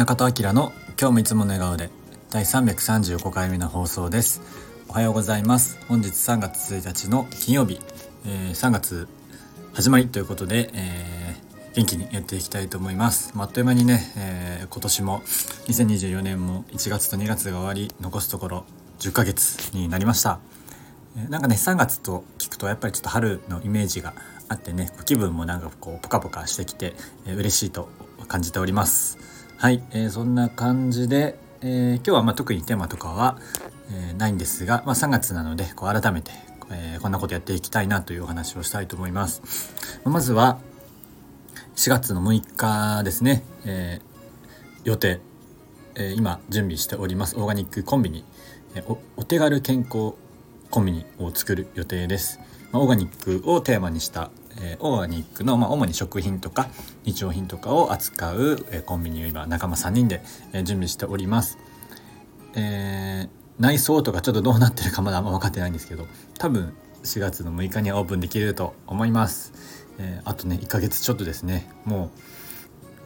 [0.00, 1.90] 中田明の今日もいつもの笑顔で
[2.30, 4.40] 第335回目の放送です。
[4.88, 5.78] おはようございます。
[5.88, 7.82] 本日3月1日の金曜日、
[8.24, 9.08] えー、3月
[9.74, 15.20] 始まりということで、えー、元気にやっていきたいと思います、あ、っという間にね、えー、今年も
[15.66, 18.64] 2024年も1月と2月が終わり残すところ
[19.00, 20.40] 10ヶ月になりました。
[21.28, 24.14] なんかね3月と聞くとやっぱりちょっと春のイメージが
[24.48, 26.94] あってね気分もなんかこうポカポカしてきて、
[27.26, 27.90] え、嬉しいと
[28.28, 29.39] 感じております。
[29.60, 33.36] はい、えー、そんな感じで、えー、今日はま特にテーマとかは、
[33.92, 36.30] えー、ないんですが、まあ、3月なのでこう改めて、
[36.70, 39.42] えこんなことやっていきたいなというお話をしたいと思います。
[40.04, 40.60] まずは
[41.76, 44.00] 4月の6日ですね、え
[44.84, 45.20] 予定、
[45.94, 47.38] え今準備しております。
[47.38, 48.24] オーガニックコンビニ、
[48.74, 48.82] え
[49.18, 50.14] お手軽健康
[50.70, 52.40] コンビニを作る予定です。
[52.72, 56.68] ま、オーガニックをテーマにした、えー、オーガニックの、まあ、主に食品とか
[57.04, 60.22] 日用品とかを扱う、えー、コンビニを今仲間3人で、
[60.52, 61.58] えー、準備しております。
[62.54, 66.06] えー、内装とかちょっとどうなってるかまだあんま分かってないんですけど
[66.38, 69.52] 多分4月の6日にはオープンできると思います。
[69.98, 72.10] えー、あとね1ヶ月ちょっとですねも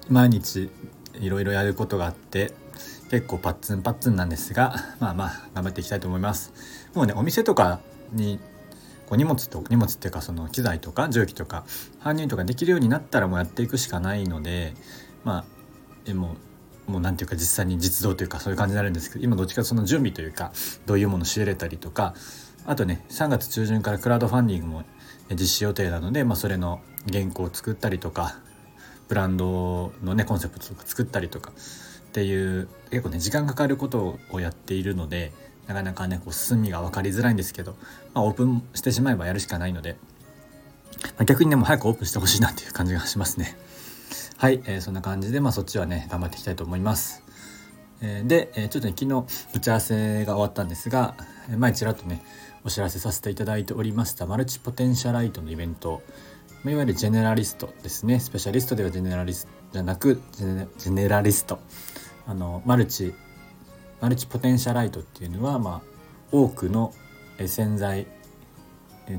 [0.09, 0.71] う毎日
[1.21, 2.53] いろいろやることがあって
[3.11, 6.53] 結構パッツンパッツンなんですがまあまあ頑張っていきたいと思います
[6.95, 7.81] もうねお店とか
[8.13, 8.41] に
[9.07, 11.65] こう荷物と荷物っていうかその機材とか重機とか
[12.01, 14.75] 搬入とかできるようになったらもうやっていくしかないので
[15.25, 15.45] まあ
[16.05, 16.37] でも
[16.87, 20.53] もう何ていうか実際に実動というかそういう感じになるんですけど今どっちかその準備というか
[20.87, 22.15] どういうもの仕入れたりとか
[22.67, 24.85] あとね3月中旬からクラウドファンディングも
[25.31, 28.37] 実施予定なので、まあ、それの原稿を作ったりとか
[29.09, 31.53] ブランドのねコンセプトとか作ったりとか
[32.09, 35.33] っていう結構ね時間かかることをやっているので
[35.67, 37.77] なかなかねこう進みが分かりづらいんですけど、
[38.13, 39.97] まあ、オープンしてしまえばやるしかないので、
[41.03, 43.57] まあ、逆にでも早くオープンしてほしいなっていう感じがしますね。
[44.37, 47.23] はい、えー、そんな感じで、まあ、そっちはね頑張っていきたいと思います。
[48.03, 49.25] えー、で、えー、ちょっとね昨日
[49.55, 51.15] 打ち合わせが終わったんですが、
[51.51, 52.23] え前ちらっとね
[52.65, 56.03] お知らせさせていただいておりましたマルチポテンシャライトのイベント
[56.65, 61.59] いわゆるジェネラリストですねスペシャリストではジェネラリストじゃなくジェネラリスト
[62.27, 63.13] あのマルチ
[64.05, 65.83] マルチポテンシャライトっていうのは、まあ、
[66.31, 66.93] 多くの
[67.47, 68.07] 潜在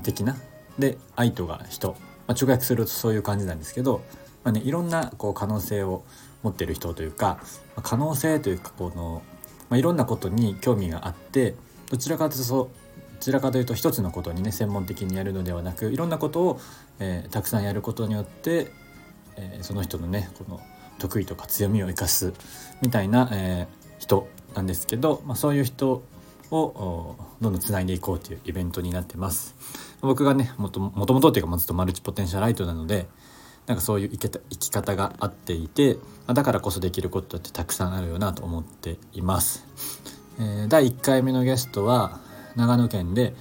[0.03, 0.37] 的な
[0.77, 1.93] で愛とが人、
[2.27, 4.03] まあ、直訳するとそういう感じなんですけど、
[4.43, 6.03] まあね、いろんなこう可能性を
[6.43, 7.39] 持ってる人というか
[7.81, 9.23] 可能性というかこの、
[9.69, 11.55] まあ、いろんなことに興味があって
[11.89, 12.69] どちらかというとそう
[13.15, 16.59] どちらかというと一つのことにね専門的にやるのではなくいろんなことを、
[16.99, 18.71] えー、たくさんやることによって、
[19.35, 20.61] えー、その人のねこの
[20.99, 22.33] 得意とか強みを生かす
[22.83, 24.27] みたいな、えー、人。
[24.55, 26.03] なんですけど、まあ、そういう人
[26.51, 29.55] をどんどんつないでいこうというイベントになってます。
[30.01, 33.07] 僕がねもともともとっていうかずっとマルチポテンシャライトなので
[33.67, 39.65] なんかそういう生き方があっていてだからこそできることってたくさんあるよなと思っています。
[40.39, 42.19] えー、第1回目のゲストは
[42.55, 43.33] 長野県で、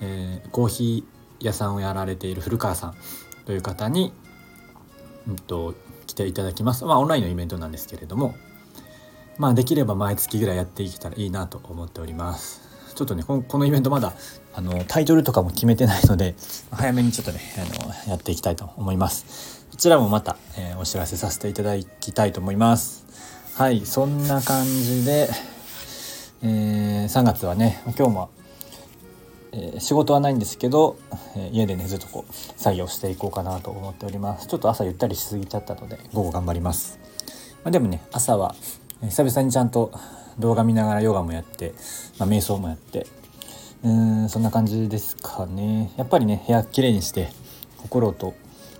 [0.00, 2.94] えー、コーヒー屋さんをやられている古川さん
[3.46, 4.12] という方に、
[5.26, 5.74] うんと
[6.06, 6.84] 来ていただきます。
[6.84, 8.34] まあオンラインのイベントなんですけれども、
[9.38, 12.62] まあできれば毎月ぐらいやっていけたらいいなと思っております。
[12.94, 14.12] ちょっとね、このイベントまだ
[14.54, 16.34] あのタイトルとかも決めてないので、
[16.70, 19.66] 早めにちょっとね、あのやっていきたいと思います。
[19.70, 23.04] こちらもまた、えー、お知らせさせていただきたいと思います。
[23.54, 25.28] はい、そんな感じで、
[26.42, 28.30] えー、3月はね、今日も
[29.56, 30.96] えー、仕事はないんですけど、
[31.36, 36.98] え、家でねずっとこう作業していこうかなと思っておりますちょっと朝ゆったりしすぎちゃったので午後頑張ります、
[37.62, 38.56] まあ、でもね朝は
[39.08, 39.92] 久々にちゃんと
[40.38, 41.74] 動画見ながらヨガもやって、
[42.18, 43.06] まあ、瞑想もやって。
[43.84, 45.92] うんそんな感じですかね。
[45.98, 47.28] やっぱりね部屋きれいにして
[47.76, 48.32] 心と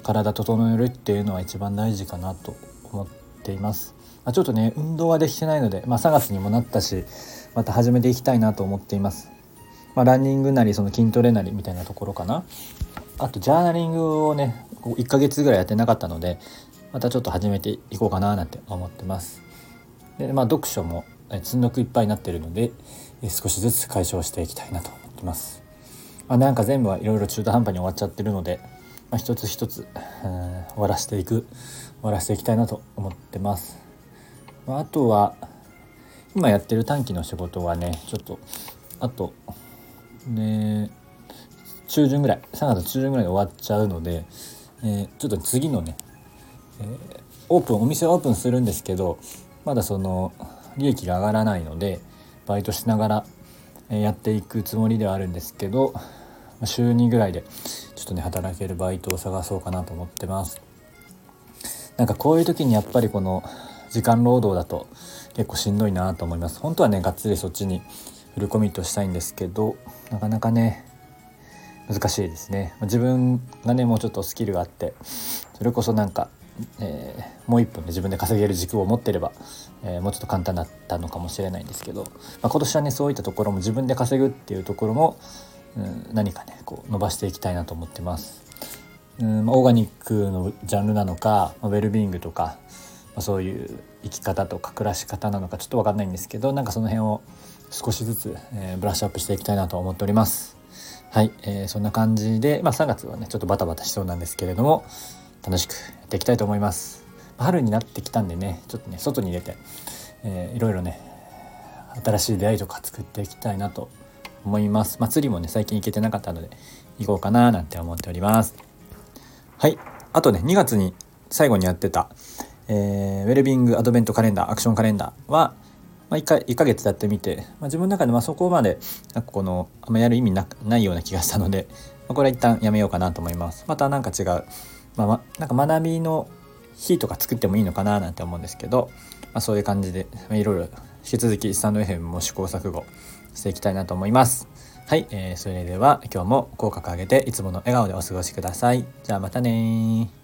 [0.03, 2.57] 体整えるっていうのは一番大事かなと
[2.91, 3.07] 思っ
[3.43, 7.05] ています、まあ、ちょっとね運動はできてないので、まあ、3月にもなったし
[7.55, 9.31] また始めていきたいなと思っています。
[9.95, 12.43] まあ、ランニングなりその筋トレなりみたいなところかな。
[13.19, 16.39] あとジャーナリングをね1ヶ月ぐらいやってなかったので
[16.93, 19.43] またちょっと始めていこうかななんて思ってます。
[20.19, 22.71] でまあ読書も積んどくいっぱいになってるので
[23.29, 25.63] 少しずつ解消していきたいなと思ってます、
[26.29, 28.61] まあ、なんか全部はいろいろ中途半端に終わっちゃってるので、
[29.11, 29.87] まあ、一つ一つ
[30.23, 30.29] 終
[30.77, 31.47] わらせていく
[32.01, 33.79] 終わらせていきたいなと思ってます、
[34.67, 35.35] まあ、あとは
[36.37, 38.39] 今やってる短期の仕事はねちょっと
[39.01, 39.33] あと
[40.29, 40.91] で
[41.89, 44.25] 中旬ぐらい3月中旬ぐらいで終わっちゃうので、
[44.83, 45.97] えー、ちょっと次のね、
[46.81, 49.19] えー、オープンお店オープンするんですけど
[49.65, 50.33] まだその
[50.77, 52.01] 利益が上がらないので
[52.47, 53.27] バイトしながら
[53.91, 55.95] やっていくつもりではあるんですけど
[56.65, 57.43] 週2ぐらいで
[57.95, 60.61] ちょっとね働けるバイトを探そうかなと思ってます。
[61.97, 63.45] なんかこういう時にやっぱりこの
[63.91, 64.89] 時間労働だと
[65.35, 66.59] 結構しんどいなと思います。
[66.61, 67.83] 本当はねがっつりそっちに
[68.35, 69.77] フルコミットしたいんですけど
[70.11, 70.85] なかなかね
[71.89, 72.75] 難しいですね。
[72.83, 76.29] 自分がねもうちょっとスキルがあってそれこそなんか、
[76.81, 79.33] えー、もう一分で自分で稼げる軸を持ってれば、
[79.83, 82.05] えー、もうちょっと簡単だったのかもしれないんですけど、
[82.43, 85.19] まあ、今年はねそういったところも自分で稼ぐっていうところも、
[85.77, 88.43] うん、何かねこう伸ばしていきたいなと思ってます。
[89.21, 92.59] うんオーガニックのジャンルなのかまウェルビーイングとか、
[93.15, 97.23] まあ、そういう生き方とか暮らし方なのかちょっと分かんないんですけどなんかその辺を
[97.71, 100.57] 少しずつ、えー、ブラッシュアップしていきたいなと思っております。
[101.11, 104.85] はい、えー、そんな感じで、まあ、3月はねちょっとバタバタしそうなんですけれども
[105.45, 107.05] 楽しくやっていきたいと思います。
[107.37, 109.57] 春になってきたんでねちょっとね外に出て、
[110.23, 111.01] えー、いろいろね
[112.05, 113.91] 新しい出会いとか作っていきたいなと
[114.45, 114.99] 思います。
[115.01, 116.51] まあ、釣りもね最近行けてなかったので
[116.99, 118.55] 行こうかななんて思っております。
[119.59, 119.79] はい
[120.13, 120.95] あとね2月に
[121.29, 122.09] 最後にやってた、
[122.69, 125.55] えー、ウェルビングアドベントカレンダーアクションカレンダーは
[126.11, 128.79] まあ、1, 回1ヶ月やってみて、まあ、自分の中でまそこまで
[129.15, 131.67] なんかこのあんまやる意味なないような気がしたので、
[132.07, 133.65] まあ、これは一旦やめようかなと思います。
[133.67, 134.45] また何か違う、
[134.97, 136.29] まあ、なんか学びの
[136.75, 138.91] 日とか作ってもいいのかななんて思うんですけど、
[139.33, 140.71] まあ、そういう感じで、まあ、いろいろ引
[141.03, 142.85] き続きスタンド FM も試行錯誤
[143.35, 144.49] していきたいなと思います。
[144.87, 148.85] はい、えー、それでは今日も口角上げていつもの笑顔でお過ごしください。
[149.03, 150.24] じゃあまたね